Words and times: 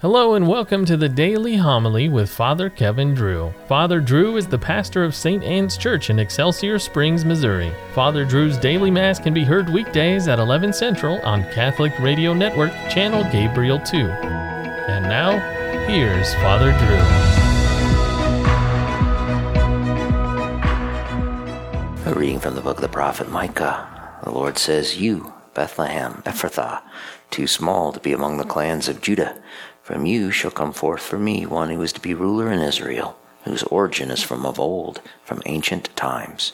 Hello 0.00 0.34
and 0.34 0.46
welcome 0.46 0.84
to 0.84 0.94
the 0.98 1.08
Daily 1.08 1.56
Homily 1.56 2.10
with 2.10 2.28
Father 2.28 2.68
Kevin 2.68 3.14
Drew. 3.14 3.54
Father 3.66 3.98
Drew 3.98 4.36
is 4.36 4.46
the 4.46 4.58
pastor 4.58 5.02
of 5.02 5.14
St. 5.14 5.42
Anne's 5.42 5.78
Church 5.78 6.10
in 6.10 6.18
Excelsior 6.18 6.78
Springs, 6.78 7.24
Missouri. 7.24 7.72
Father 7.94 8.26
Drew's 8.26 8.58
daily 8.58 8.90
mass 8.90 9.18
can 9.18 9.32
be 9.32 9.42
heard 9.42 9.70
weekdays 9.70 10.28
at 10.28 10.38
11 10.38 10.74
Central 10.74 11.18
on 11.22 11.44
Catholic 11.44 11.98
Radio 11.98 12.34
Network, 12.34 12.72
channel 12.90 13.24
Gabriel 13.32 13.78
2. 13.78 13.96
And 13.96 15.04
now, 15.04 15.38
here's 15.86 16.34
Father 16.34 16.72
Drew. 22.04 22.12
A 22.12 22.14
reading 22.14 22.38
from 22.38 22.54
the 22.54 22.60
book 22.60 22.76
of 22.76 22.82
the 22.82 22.88
prophet 22.90 23.30
Micah. 23.30 24.18
The 24.24 24.30
Lord 24.30 24.58
says, 24.58 25.00
You, 25.00 25.32
Bethlehem, 25.54 26.22
Ephrathah, 26.26 26.82
too 27.30 27.46
small 27.46 27.92
to 27.92 28.00
be 28.00 28.12
among 28.12 28.36
the 28.36 28.44
clans 28.44 28.88
of 28.88 29.00
Judah, 29.00 29.40
from 29.86 30.04
you 30.04 30.32
shall 30.32 30.50
come 30.50 30.72
forth 30.72 31.00
for 31.00 31.16
me 31.16 31.46
one 31.46 31.70
who 31.70 31.80
is 31.80 31.92
to 31.92 32.00
be 32.00 32.12
ruler 32.12 32.50
in 32.50 32.58
Israel, 32.58 33.16
whose 33.44 33.62
origin 33.62 34.10
is 34.10 34.20
from 34.20 34.44
of 34.44 34.58
old, 34.58 35.00
from 35.22 35.40
ancient 35.46 35.94
times. 35.94 36.52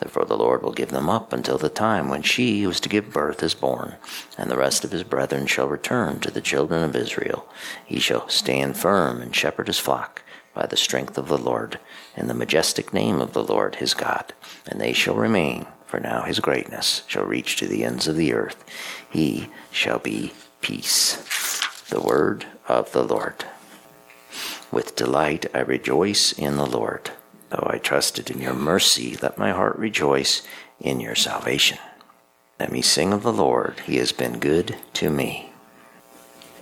Therefore 0.00 0.24
the 0.24 0.36
Lord 0.36 0.64
will 0.64 0.72
give 0.72 0.88
them 0.88 1.08
up 1.08 1.32
until 1.32 1.58
the 1.58 1.68
time 1.68 2.08
when 2.08 2.22
she 2.22 2.60
who 2.60 2.70
is 2.70 2.80
to 2.80 2.88
give 2.88 3.12
birth 3.12 3.40
is 3.40 3.54
born, 3.54 3.94
and 4.36 4.50
the 4.50 4.56
rest 4.56 4.84
of 4.84 4.90
his 4.90 5.04
brethren 5.04 5.46
shall 5.46 5.68
return 5.68 6.18
to 6.18 6.30
the 6.32 6.40
children 6.40 6.82
of 6.82 6.96
Israel. 6.96 7.46
He 7.86 8.00
shall 8.00 8.28
stand 8.28 8.76
firm 8.76 9.22
and 9.22 9.32
shepherd 9.32 9.68
his 9.68 9.78
flock 9.78 10.24
by 10.52 10.66
the 10.66 10.76
strength 10.76 11.16
of 11.16 11.28
the 11.28 11.38
Lord, 11.38 11.78
in 12.16 12.26
the 12.26 12.34
majestic 12.34 12.92
name 12.92 13.20
of 13.20 13.32
the 13.32 13.44
Lord 13.44 13.76
his 13.76 13.94
God, 13.94 14.34
and 14.66 14.80
they 14.80 14.92
shall 14.92 15.14
remain. 15.14 15.66
For 15.86 16.00
now 16.00 16.22
his 16.22 16.40
greatness 16.40 17.04
shall 17.06 17.26
reach 17.26 17.54
to 17.58 17.68
the 17.68 17.84
ends 17.84 18.08
of 18.08 18.16
the 18.16 18.32
earth. 18.32 18.64
He 19.08 19.50
shall 19.70 20.00
be 20.00 20.32
peace. 20.60 21.41
The 21.92 22.00
word 22.00 22.46
of 22.68 22.90
the 22.92 23.04
Lord. 23.04 23.44
With 24.70 24.96
delight 24.96 25.44
I 25.52 25.58
rejoice 25.58 26.32
in 26.32 26.56
the 26.56 26.64
Lord. 26.64 27.10
Though 27.50 27.68
I 27.70 27.76
trusted 27.76 28.30
in 28.30 28.40
your 28.40 28.54
mercy, 28.54 29.18
let 29.20 29.36
my 29.36 29.50
heart 29.50 29.76
rejoice 29.76 30.40
in 30.80 31.00
your 31.00 31.14
salvation. 31.14 31.76
Let 32.58 32.72
me 32.72 32.80
sing 32.80 33.12
of 33.12 33.22
the 33.22 33.32
Lord, 33.32 33.80
he 33.80 33.98
has 33.98 34.10
been 34.10 34.38
good 34.38 34.78
to 34.94 35.10
me. 35.10 35.52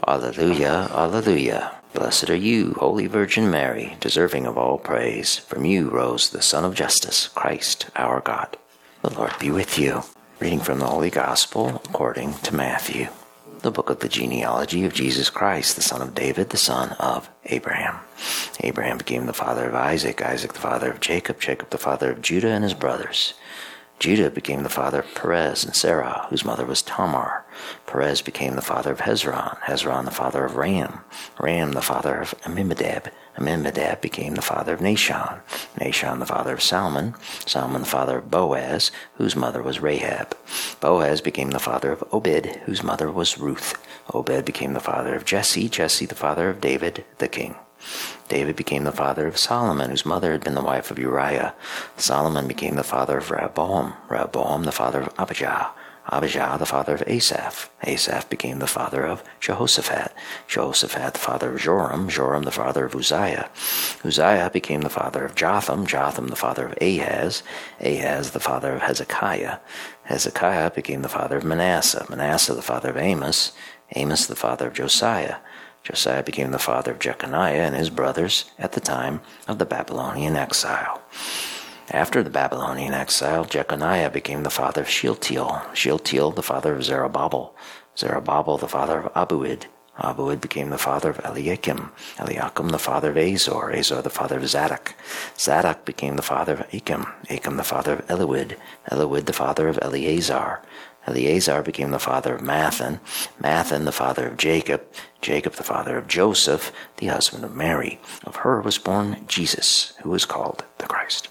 Alleluia, 0.05 0.91
alleluia. 0.91 1.77
Blessed 1.95 2.29
are 2.29 2.35
you, 2.35 2.75
Holy 2.81 3.07
Virgin 3.07 3.49
Mary, 3.49 3.97
deserving 4.01 4.47
of 4.47 4.59
all 4.59 4.79
praise. 4.79 5.39
From 5.39 5.65
you 5.65 5.91
rose 5.91 6.31
the 6.31 6.43
Sun 6.43 6.65
of 6.65 6.75
Justice, 6.75 7.29
Christ 7.29 7.89
our 7.95 8.19
God. 8.19 8.57
The 9.03 9.15
Lord 9.15 9.39
be 9.39 9.53
with 9.53 9.79
you. 9.79 10.03
Reading 10.41 10.59
from 10.59 10.81
the 10.81 10.89
Holy 10.89 11.11
Gospel 11.11 11.81
according 11.85 12.35
to 12.39 12.53
Matthew 12.53 13.11
the 13.63 13.71
book 13.71 13.91
of 13.91 14.01
the 14.01 14.09
genealogy 14.09 14.85
of 14.85 14.95
Jesus 14.95 15.31
Christ, 15.31 15.77
the 15.77 15.83
son 15.83 16.03
of 16.03 16.15
David, 16.15 16.51
the 16.51 16.57
son 16.57 16.93
of 16.99 17.29
Abraham. 17.47 18.01
Abraham 18.61 18.99
became 18.99 19.27
the 19.27 19.33
father 19.33 19.69
of 19.69 19.75
Isaac, 19.75 20.23
Isaac 20.23 20.53
the 20.53 20.61
father 20.61 20.91
of 20.91 21.01
Jacob, 21.01 21.41
Jacob 21.41 21.71
the 21.71 21.79
father 21.79 22.11
of 22.11 22.23
Judah 22.23 22.49
and 22.49 22.65
his 22.65 22.75
brothers. 22.75 23.35
Judah 24.01 24.31
became 24.31 24.63
the 24.63 24.71
father 24.71 25.01
of 25.01 25.15
Perez 25.15 25.63
and 25.63 25.77
Zerah, 25.77 26.27
whose 26.31 26.43
mother 26.43 26.65
was 26.65 26.81
Tamar. 26.81 27.45
Perez 27.87 28.23
became 28.23 28.57
the 28.57 28.63
father 28.63 28.93
of 28.93 29.01
Hezron, 29.01 29.59
Hezron 29.61 30.07
the 30.07 30.11
father 30.11 30.43
of 30.47 30.57
Ram, 30.57 31.01
Ram 31.39 31.73
the 31.73 31.83
father 31.83 32.17
of 32.17 32.35
Amminadab, 32.47 33.11
Amminadab 33.39 34.01
became 34.01 34.37
the 34.37 34.43
father 34.43 34.73
of 34.73 34.81
Nahshon, 34.81 35.41
Nahshon 35.79 36.19
the 36.19 36.25
father 36.27 36.55
of 36.55 36.63
Salmon, 36.63 37.15
Salmon 37.47 37.83
the 37.83 37.87
father 37.87 38.19
of 38.19 38.31
Boaz, 38.31 38.91
whose 39.17 39.37
mother 39.37 39.63
was 39.63 39.81
Rahab. 39.81 40.35
Boaz 40.81 41.21
became 41.21 41.51
the 41.51 41.59
father 41.59 41.93
of 41.93 42.03
Obed, 42.11 42.47
whose 42.65 42.83
mother 42.83 43.11
was 43.11 43.39
Ruth. 43.39 43.87
Obed 44.15 44.47
became 44.47 44.73
the 44.73 44.81
father 44.81 45.15
of 45.15 45.27
Jesse, 45.27 45.69
Jesse 45.69 46.07
the 46.07 46.15
father 46.15 46.49
of 46.49 46.61
David, 46.61 47.05
the 47.19 47.29
king. 47.29 47.55
David 48.29 48.57
became 48.57 48.85
the 48.85 48.93
father 48.93 49.27
of 49.27 49.39
Solomon, 49.39 49.91
whose 49.91 50.07
mother 50.07 50.33
had 50.33 50.45
been 50.45 50.55
the 50.55 50.63
wife 50.63 50.91
of 50.91 50.99
Uriah. 50.99 51.55
Solomon 51.97 52.47
became 52.47 52.77
the 52.77 52.85
father 52.85 53.19
of 53.19 53.31
Rehoboam, 53.31 53.95
Rehoboam 54.09 54.65
the 54.65 54.73
father 54.73 55.03
of 55.03 55.15
Abijah, 55.19 55.73
Abijah 56.13 56.57
the 56.59 56.67
father 56.67 56.95
of 56.95 57.03
Asaph. 57.07 57.71
Asaph 57.85 58.29
became 58.29 58.59
the 58.59 58.67
father 58.67 59.07
of 59.07 59.23
Jehoshaphat. 59.39 60.13
Jehoshaphat 60.49 61.13
the 61.13 61.21
father 61.21 61.53
of 61.53 61.61
Joram. 61.61 62.09
Joram 62.09 62.43
the 62.43 62.51
father 62.51 62.87
of 62.87 62.97
Uzziah. 62.97 63.49
Uzziah 64.05 64.51
became 64.53 64.81
the 64.81 64.91
father 64.91 65.25
of 65.25 65.37
Jotham. 65.37 65.87
Jotham 65.87 66.29
the 66.29 66.37
father 66.37 66.67
of 66.67 66.79
Ahaz. 66.81 67.45
Ahaz 67.81 68.31
the 68.33 68.41
father 68.41 68.75
of 68.75 68.83
Hezekiah. 68.83 69.59
Hezekiah 70.05 70.73
became 70.73 71.03
the 71.03 71.09
father 71.09 71.37
of 71.37 71.45
Manasseh. 71.45 72.07
Manasseh 72.11 72.55
the 72.55 72.63
father 72.63 72.91
of 72.91 72.97
Amos. 72.97 73.53
Amos 73.95 74.27
the 74.27 74.37
father 74.37 74.67
of 74.67 74.75
Josiah. 74.75 75.37
Josiah 75.83 76.23
became 76.23 76.51
the 76.51 76.59
father 76.59 76.93
of 76.93 76.99
Jeconiah 76.99 77.63
and 77.63 77.75
his 77.75 77.91
brothers 77.91 78.51
at 78.59 78.73
the 78.73 78.81
time 78.81 79.21
of 79.49 79.59
the 79.59 79.65
Babylonian 79.65 80.37
exile. 80.37 81.03
After 81.91 82.23
the 82.23 82.31
Babylonian 82.31 82.95
exile, 82.95 83.45
Jeconiah 83.45 84.11
became 84.11 84.43
the 84.43 84.51
father 84.51 84.83
of 84.83 84.89
Shealtiel, 84.89 85.63
Shealtiel 85.75 86.31
the 86.33 86.43
father 86.43 86.75
of 86.75 86.85
Zerubbabel, 86.85 87.55
Zerubbabel 87.97 88.59
the 88.59 88.69
father 88.69 89.01
of 89.01 89.15
Abiud, 89.15 89.65
Abiud 89.99 90.41
became 90.41 90.71
the 90.71 90.79
father 90.79 91.11
of 91.11 91.21
Eliakim, 91.25 91.91
Eliakim 92.19 92.69
the 92.69 92.79
father 92.79 93.11
of 93.11 93.19
Azor, 93.19 93.71
Azor 93.71 94.01
the 94.01 94.09
father 94.09 94.39
of 94.39 94.49
Zadok, 94.49 94.95
Zadok 95.37 95.85
became 95.85 96.17
the 96.17 96.23
father 96.23 96.55
of 96.55 96.75
Achim, 96.75 97.07
Achim 97.29 97.57
the 97.57 97.65
father 97.65 97.95
of 97.95 98.07
Eliud, 98.07 98.57
Eliud 98.91 99.27
the 99.27 99.33
father 99.33 99.69
of 99.69 99.79
Eleazar, 99.83 100.63
Eleazar 101.11 101.63
became 101.63 101.91
the 101.91 101.99
father 101.99 102.37
of 102.37 102.41
Matthan, 102.41 103.01
Matthan 103.43 103.85
the 103.85 103.93
father 103.93 104.29
of 104.29 104.37
Jacob, 104.37 104.83
Jacob 105.21 105.55
the 105.55 105.65
father 105.65 105.99
of 105.99 106.07
Joseph, 106.07 106.73
the 106.99 107.09
husband 107.09 107.45
of 107.45 107.55
Mary. 107.55 108.01
Of 108.25 108.37
her 108.37 108.61
was 108.61 108.79
born 108.79 109.25
Jesus, 109.27 109.95
who 110.03 110.15
is 110.15 110.25
called 110.25 110.65
the 110.79 110.87
Christ. 110.87 111.29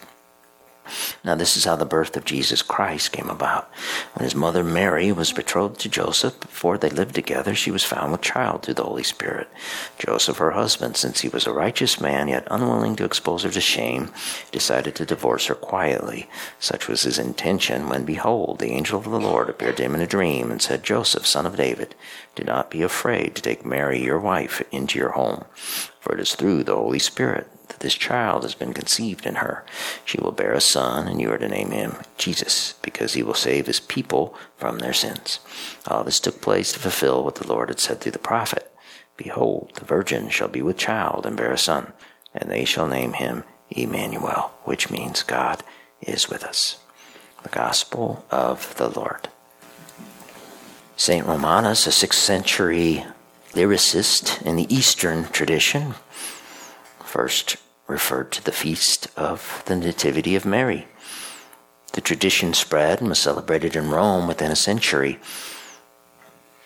Now, 1.23 1.35
this 1.35 1.57
is 1.57 1.65
how 1.65 1.75
the 1.75 1.85
birth 1.85 2.15
of 2.17 2.25
Jesus 2.25 2.61
Christ 2.61 3.11
came 3.11 3.29
about. 3.29 3.69
When 4.13 4.23
his 4.23 4.35
mother 4.35 4.63
Mary 4.63 5.11
was 5.11 5.31
betrothed 5.31 5.79
to 5.81 5.89
Joseph, 5.89 6.39
before 6.39 6.77
they 6.77 6.89
lived 6.89 7.15
together, 7.15 7.55
she 7.55 7.71
was 7.71 7.83
found 7.83 8.11
with 8.11 8.21
child 8.21 8.63
through 8.63 8.75
the 8.75 8.83
Holy 8.83 9.03
Spirit. 9.03 9.49
Joseph, 9.97 10.37
her 10.37 10.51
husband, 10.51 10.97
since 10.97 11.21
he 11.21 11.29
was 11.29 11.45
a 11.45 11.53
righteous 11.53 11.99
man, 11.99 12.27
yet 12.27 12.47
unwilling 12.49 12.95
to 12.95 13.05
expose 13.05 13.43
her 13.43 13.49
to 13.49 13.61
shame, 13.61 14.11
decided 14.51 14.95
to 14.95 15.05
divorce 15.05 15.45
her 15.47 15.55
quietly. 15.55 16.29
Such 16.59 16.87
was 16.87 17.03
his 17.03 17.19
intention 17.19 17.89
when, 17.89 18.05
behold, 18.05 18.59
the 18.59 18.71
angel 18.71 18.97
of 18.99 19.05
the 19.05 19.19
Lord 19.19 19.49
appeared 19.49 19.77
to 19.77 19.83
him 19.83 19.95
in 19.95 20.01
a 20.01 20.07
dream 20.07 20.51
and 20.51 20.61
said, 20.61 20.83
Joseph, 20.83 21.25
son 21.25 21.45
of 21.45 21.57
David, 21.57 21.95
do 22.35 22.43
not 22.43 22.71
be 22.71 22.81
afraid 22.81 23.35
to 23.35 23.41
take 23.41 23.65
Mary, 23.65 24.01
your 24.01 24.19
wife, 24.19 24.61
into 24.71 24.97
your 24.97 25.11
home, 25.11 25.45
for 25.99 26.13
it 26.13 26.19
is 26.19 26.35
through 26.35 26.63
the 26.63 26.75
Holy 26.75 26.99
Spirit 26.99 27.47
that 27.69 27.79
this 27.79 27.95
child 27.95 28.43
has 28.43 28.53
been 28.53 28.73
conceived 28.73 29.25
in 29.25 29.35
her. 29.35 29.63
She 30.05 30.19
will 30.19 30.31
bear 30.31 30.53
a 30.53 30.61
son, 30.61 31.07
and 31.07 31.21
you 31.21 31.31
are 31.31 31.37
to 31.37 31.47
name 31.47 31.71
him 31.71 31.95
Jesus, 32.17 32.73
because 32.81 33.13
he 33.13 33.23
will 33.23 33.33
save 33.33 33.67
his 33.67 33.79
people 33.79 34.35
from 34.57 34.79
their 34.79 34.93
sins. 34.93 35.39
All 35.87 36.03
this 36.03 36.19
took 36.19 36.41
place 36.41 36.73
to 36.73 36.79
fulfill 36.79 37.23
what 37.23 37.35
the 37.35 37.47
Lord 37.47 37.69
had 37.69 37.79
said 37.79 38.01
through 38.01 38.11
the 38.11 38.19
prophet 38.19 38.71
Behold, 39.17 39.71
the 39.75 39.85
virgin 39.85 40.29
shall 40.29 40.47
be 40.47 40.61
with 40.61 40.77
child 40.77 41.25
and 41.25 41.35
bear 41.35 41.51
a 41.51 41.57
son, 41.57 41.91
and 42.33 42.49
they 42.49 42.63
shall 42.63 42.87
name 42.87 43.13
him 43.13 43.43
Emmanuel, 43.69 44.53
which 44.63 44.89
means 44.89 45.23
God 45.23 45.63
is 46.01 46.29
with 46.29 46.43
us. 46.43 46.77
The 47.43 47.49
Gospel 47.49 48.25
of 48.31 48.75
the 48.75 48.89
Lord. 48.89 49.27
St. 50.95 51.25
Romanus, 51.25 51.87
a 51.87 51.91
6th 51.91 52.13
century 52.13 53.05
lyricist 53.53 54.41
in 54.43 54.55
the 54.55 54.73
Eastern 54.73 55.25
tradition, 55.25 55.95
first 57.09 57.57
referred 57.87 58.31
to 58.31 58.45
the 58.45 58.51
feast 58.51 59.07
of 59.17 59.63
the 59.65 59.75
Nativity 59.75 60.35
of 60.35 60.45
Mary. 60.45 60.87
The 61.93 62.01
tradition 62.01 62.53
spread 62.53 62.99
and 62.99 63.09
was 63.09 63.17
celebrated 63.17 63.75
in 63.75 63.89
Rome 63.89 64.27
within 64.27 64.51
a 64.51 64.55
century. 64.55 65.17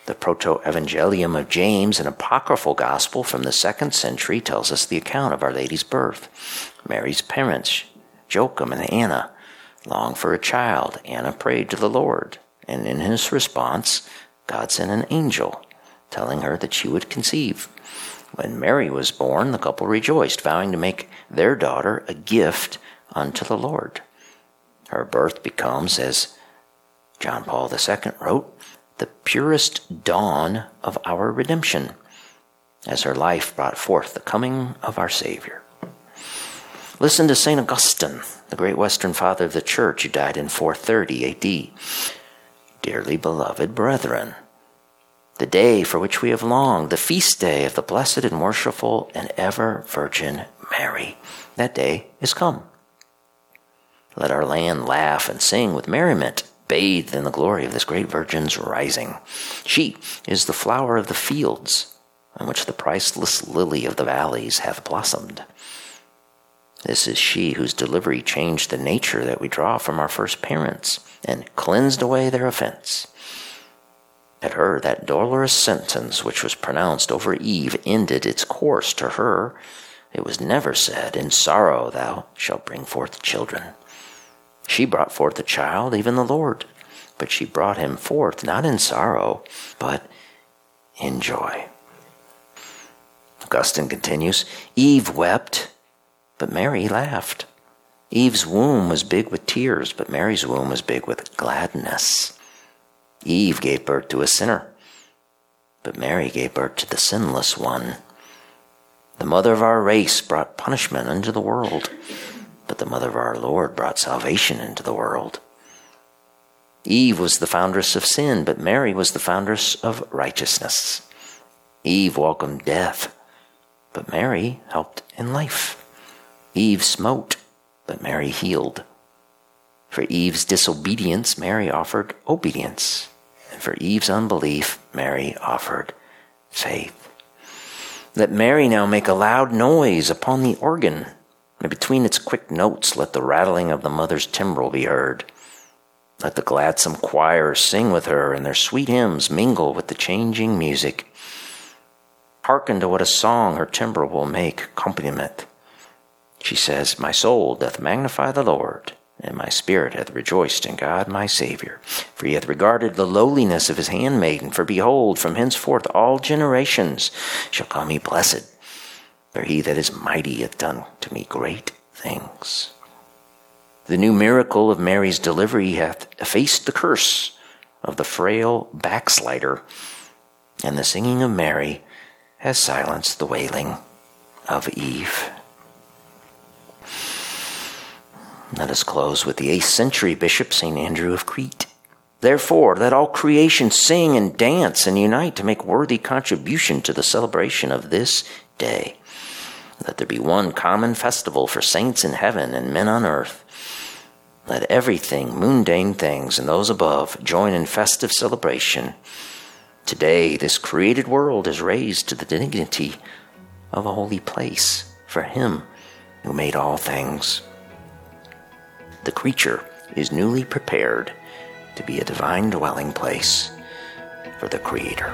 The 0.05 0.13
Proto 0.13 0.59
Evangelium 0.65 1.39
of 1.39 1.47
James, 1.47 1.97
an 2.01 2.07
apocryphal 2.07 2.73
gospel 2.73 3.23
from 3.23 3.43
the 3.43 3.53
second 3.53 3.93
century, 3.93 4.41
tells 4.41 4.69
us 4.69 4.85
the 4.85 4.97
account 4.97 5.33
of 5.33 5.43
Our 5.43 5.53
Lady's 5.53 5.83
birth. 5.83 6.27
Mary's 6.87 7.21
parents, 7.21 7.85
Joachim 8.29 8.73
and 8.73 8.91
Anna, 8.91 9.31
longed 9.85 10.17
for 10.17 10.33
a 10.33 10.39
child. 10.39 10.99
Anna 11.05 11.31
prayed 11.31 11.69
to 11.69 11.77
the 11.77 11.89
Lord, 11.89 12.37
and 12.67 12.85
in 12.85 12.99
his 12.99 13.31
response, 13.31 14.09
God 14.47 14.71
sent 14.71 14.91
an 14.91 15.05
angel 15.09 15.65
telling 16.09 16.41
her 16.41 16.57
that 16.57 16.73
she 16.73 16.89
would 16.89 17.09
conceive. 17.09 17.69
When 18.35 18.59
Mary 18.59 18.89
was 18.89 19.11
born, 19.11 19.51
the 19.51 19.59
couple 19.59 19.85
rejoiced, 19.85 20.41
vowing 20.41 20.71
to 20.71 20.77
make 20.77 21.09
their 21.29 21.55
daughter 21.55 22.03
a 22.07 22.15
gift 22.15 22.79
unto 23.13 23.45
the 23.45 23.57
Lord. 23.57 24.01
Her 24.89 25.05
birth 25.05 25.43
becomes, 25.43 25.99
as 25.99 26.35
John 27.19 27.43
Paul 27.43 27.71
II 27.71 28.11
wrote, 28.19 28.57
the 28.97 29.05
purest 29.23 30.03
dawn 30.03 30.65
of 30.83 30.97
our 31.05 31.31
redemption, 31.31 31.91
as 32.87 33.03
her 33.03 33.15
life 33.15 33.55
brought 33.55 33.77
forth 33.77 34.13
the 34.13 34.19
coming 34.19 34.75
of 34.81 34.97
our 34.97 35.09
Savior. 35.09 35.61
Listen 36.99 37.27
to 37.27 37.35
St. 37.35 37.59
Augustine, 37.59 38.21
the 38.49 38.55
great 38.55 38.77
Western 38.77 39.13
Father 39.13 39.45
of 39.45 39.53
the 39.53 39.61
Church 39.61 40.03
who 40.03 40.09
died 40.09 40.37
in 40.37 40.49
430 40.49 41.71
AD. 41.71 41.79
Dearly 42.81 43.17
beloved 43.17 43.75
brethren, 43.75 44.35
the 45.39 45.45
day 45.45 45.83
for 45.83 45.99
which 45.99 46.21
we 46.21 46.29
have 46.29 46.43
longed, 46.43 46.89
the 46.89 46.97
feast 46.97 47.39
day 47.39 47.65
of 47.65 47.75
the 47.75 47.81
blessed 47.81 48.23
and 48.23 48.41
worshipful 48.41 49.11
and 49.15 49.31
ever 49.35 49.83
Virgin 49.87 50.45
Mary. 50.77 51.17
That 51.55 51.75
day 51.75 52.07
is 52.21 52.33
come. 52.33 52.63
Let 54.15 54.31
our 54.31 54.45
land 54.45 54.85
laugh 54.85 55.29
and 55.29 55.41
sing 55.41 55.73
with 55.73 55.87
merriment, 55.87 56.43
bathed 56.67 57.15
in 57.15 57.23
the 57.23 57.31
glory 57.31 57.65
of 57.65 57.73
this 57.73 57.83
great 57.83 58.07
Virgin's 58.07 58.57
rising. 58.57 59.15
She 59.65 59.97
is 60.27 60.45
the 60.45 60.53
flower 60.53 60.97
of 60.97 61.07
the 61.07 61.13
fields, 61.13 61.95
on 62.37 62.47
which 62.47 62.65
the 62.65 62.73
priceless 62.73 63.47
lily 63.47 63.85
of 63.85 63.95
the 63.95 64.03
valleys 64.03 64.59
hath 64.59 64.83
blossomed. 64.83 65.43
This 66.83 67.07
is 67.07 67.17
she 67.17 67.53
whose 67.53 67.73
delivery 67.73 68.21
changed 68.21 68.69
the 68.69 68.77
nature 68.77 69.23
that 69.25 69.39
we 69.39 69.47
draw 69.47 69.77
from 69.77 69.99
our 69.99 70.09
first 70.09 70.41
parents 70.41 70.99
and 71.23 71.53
cleansed 71.55 72.01
away 72.01 72.29
their 72.29 72.45
offense. 72.45 73.07
At 74.43 74.55
her, 74.55 74.81
that 74.81 75.05
dolorous 75.05 75.53
sentence 75.53 76.25
which 76.25 76.43
was 76.43 76.53
pronounced 76.53 77.13
over 77.13 77.33
Eve 77.33 77.77
ended 77.85 78.25
its 78.25 78.43
course 78.43 78.93
to 78.95 79.11
her. 79.11 79.55
It 80.11 80.25
was 80.25 80.41
never 80.41 80.73
said, 80.73 81.15
In 81.15 81.31
sorrow 81.31 81.89
thou 81.89 82.25
shalt 82.33 82.65
bring 82.65 82.83
forth 82.83 83.21
children. 83.21 83.63
She 84.67 84.83
brought 84.83 85.13
forth 85.13 85.39
a 85.39 85.43
child, 85.43 85.95
even 85.95 86.15
the 86.15 86.25
Lord, 86.25 86.65
but 87.17 87.31
she 87.31 87.45
brought 87.45 87.77
him 87.77 87.95
forth 87.95 88.43
not 88.43 88.65
in 88.65 88.79
sorrow, 88.79 89.45
but 89.79 90.05
in 90.99 91.21
joy. 91.21 91.69
Augustine 93.43 93.87
continues 93.87 94.43
Eve 94.75 95.15
wept, 95.15 95.71
but 96.37 96.51
Mary 96.51 96.89
laughed. 96.89 97.45
Eve's 98.11 98.45
womb 98.45 98.89
was 98.89 99.03
big 99.03 99.29
with 99.29 99.45
tears, 99.45 99.93
but 99.93 100.09
Mary's 100.09 100.45
womb 100.45 100.69
was 100.69 100.81
big 100.81 101.07
with 101.07 101.35
gladness. 101.37 102.37
Eve 103.25 103.61
gave 103.61 103.85
birth 103.85 104.07
to 104.09 104.21
a 104.21 104.27
sinner, 104.27 104.67
but 105.83 105.97
Mary 105.97 106.29
gave 106.29 106.53
birth 106.53 106.75
to 106.77 106.89
the 106.89 106.97
sinless 106.97 107.57
one. 107.57 107.97
The 109.19 109.25
mother 109.25 109.53
of 109.53 109.61
our 109.61 109.81
race 109.81 110.21
brought 110.21 110.57
punishment 110.57 111.07
into 111.09 111.31
the 111.31 111.41
world, 111.41 111.89
but 112.67 112.77
the 112.77 112.85
mother 112.85 113.09
of 113.09 113.15
our 113.15 113.37
Lord 113.37 113.75
brought 113.75 113.99
salvation 113.99 114.59
into 114.59 114.83
the 114.83 114.93
world. 114.93 115.39
Eve 116.85 117.19
was 117.19 117.37
the 117.37 117.47
foundress 117.47 117.95
of 117.95 118.05
sin, 118.05 118.43
but 118.43 118.59
Mary 118.59 118.93
was 118.93 119.11
the 119.11 119.19
foundress 119.19 119.75
of 119.75 120.07
righteousness. 120.11 121.07
Eve 121.83 122.17
welcomed 122.17 122.65
death, 122.65 123.15
but 123.93 124.11
Mary 124.11 124.61
helped 124.69 125.03
in 125.17 125.31
life. 125.31 125.85
Eve 126.53 126.83
smote, 126.83 127.37
but 127.87 128.01
Mary 128.01 128.29
healed. 128.29 128.83
For 129.89 130.03
Eve's 130.09 130.43
disobedience, 130.43 131.37
Mary 131.37 131.69
offered 131.69 132.15
obedience. 132.27 133.09
And 133.53 133.61
for 133.61 133.75
Eve's 133.75 134.09
unbelief, 134.09 134.79
Mary 134.93 135.37
offered 135.37 135.93
faith. 136.49 137.09
Let 138.15 138.31
Mary 138.31 138.67
now 138.67 138.85
make 138.85 139.07
a 139.07 139.13
loud 139.13 139.51
noise 139.51 140.09
upon 140.09 140.43
the 140.43 140.55
organ, 140.55 141.05
and 141.59 141.69
between 141.69 142.03
its 142.03 142.19
quick 142.19 142.51
notes 142.51 142.97
let 142.97 143.13
the 143.13 143.21
rattling 143.21 143.71
of 143.71 143.81
the 143.81 143.89
mother's 143.89 144.25
timbrel 144.25 144.69
be 144.69 144.85
heard. 144.85 145.23
Let 146.23 146.35
the 146.35 146.41
gladsome 146.41 146.95
choir 146.95 147.55
sing 147.55 147.91
with 147.91 148.05
her, 148.05 148.33
and 148.33 148.45
their 148.45 148.53
sweet 148.53 148.87
hymns 148.87 149.29
mingle 149.29 149.73
with 149.73 149.87
the 149.87 149.95
changing 149.95 150.57
music. 150.57 151.13
Hearken 152.43 152.79
to 152.79 152.87
what 152.89 153.01
a 153.01 153.05
song 153.05 153.55
her 153.55 153.65
timbrel 153.65 154.09
will 154.09 154.25
make 154.25 154.63
accompaniment. 154.63 155.45
She 156.41 156.55
says, 156.55 156.99
My 156.99 157.11
soul 157.11 157.55
doth 157.55 157.79
magnify 157.79 158.31
the 158.31 158.43
Lord, 158.43 158.93
and 159.23 159.37
my 159.37 159.47
spirit 159.47 159.93
hath 159.93 160.11
rejoiced 160.11 160.65
in 160.65 160.75
God 160.75 161.07
my 161.07 161.25
Saviour. 161.25 161.79
For 161.83 162.27
he 162.27 162.33
hath 162.33 162.47
regarded 162.47 162.95
the 162.95 163.07
lowliness 163.07 163.69
of 163.69 163.77
his 163.77 163.87
handmaiden. 163.87 164.51
For 164.51 164.65
behold, 164.65 165.17
from 165.17 165.35
henceforth 165.35 165.87
all 165.95 166.19
generations 166.19 167.09
shall 167.49 167.67
call 167.67 167.85
me 167.85 167.97
blessed. 167.97 168.45
For 169.31 169.43
he 169.43 169.61
that 169.61 169.77
is 169.77 169.95
mighty 169.95 170.41
hath 170.41 170.57
done 170.57 170.83
to 171.01 171.13
me 171.13 171.25
great 171.29 171.71
things. 171.93 172.71
The 173.85 173.97
new 173.97 174.13
miracle 174.13 174.69
of 174.69 174.79
Mary's 174.79 175.19
delivery 175.19 175.73
hath 175.73 176.07
effaced 176.21 176.65
the 176.65 176.71
curse 176.71 177.37
of 177.83 177.97
the 177.97 178.03
frail 178.03 178.69
backslider, 178.73 179.61
and 180.63 180.77
the 180.77 180.83
singing 180.83 181.21
of 181.21 181.31
Mary 181.31 181.81
has 182.37 182.57
silenced 182.57 183.19
the 183.19 183.25
wailing 183.25 183.77
of 184.47 184.69
Eve. 184.69 185.29
Let 188.55 188.69
us 188.69 188.83
close 188.83 189.25
with 189.25 189.37
the 189.37 189.49
8th 189.49 189.63
century 189.63 190.13
Bishop 190.13 190.53
St. 190.53 190.77
Andrew 190.77 191.11
of 191.11 191.25
Crete. 191.25 191.65
Therefore, 192.21 192.75
let 192.75 192.93
all 192.93 193.07
creation 193.07 193.71
sing 193.71 194.15
and 194.15 194.37
dance 194.37 194.85
and 194.85 194.97
unite 194.97 195.35
to 195.37 195.43
make 195.43 195.65
worthy 195.65 195.97
contribution 195.97 196.79
to 196.83 196.93
the 196.93 197.01
celebration 197.01 197.71
of 197.71 197.89
this 197.89 198.23
day. 198.59 198.97
Let 199.87 199.97
there 199.97 200.05
be 200.05 200.19
one 200.19 200.51
common 200.51 200.93
festival 200.93 201.47
for 201.47 201.63
saints 201.63 202.05
in 202.05 202.13
heaven 202.13 202.53
and 202.53 202.71
men 202.71 202.87
on 202.87 203.05
earth. 203.05 203.43
Let 204.45 204.69
everything, 204.69 205.39
mundane 205.39 205.95
things 205.95 206.37
and 206.37 206.47
those 206.47 206.69
above, 206.69 207.21
join 207.23 207.53
in 207.53 207.65
festive 207.65 208.11
celebration. 208.11 208.93
Today, 209.87 210.37
this 210.37 210.59
created 210.59 211.07
world 211.07 211.47
is 211.47 211.59
raised 211.59 212.07
to 212.09 212.15
the 212.15 212.25
dignity 212.25 212.93
of 213.71 213.87
a 213.87 213.93
holy 213.93 214.19
place 214.19 214.93
for 215.07 215.23
Him 215.23 215.63
who 216.21 216.33
made 216.33 216.55
all 216.55 216.77
things 216.77 217.41
the 219.03 219.11
creature 219.11 219.63
is 219.95 220.11
newly 220.11 220.43
prepared 220.43 221.11
to 221.75 221.83
be 221.83 221.99
a 221.99 222.05
divine 222.05 222.49
dwelling 222.49 222.93
place 222.93 223.51
for 224.39 224.47
the 224.47 224.59
Creator. 224.59 225.13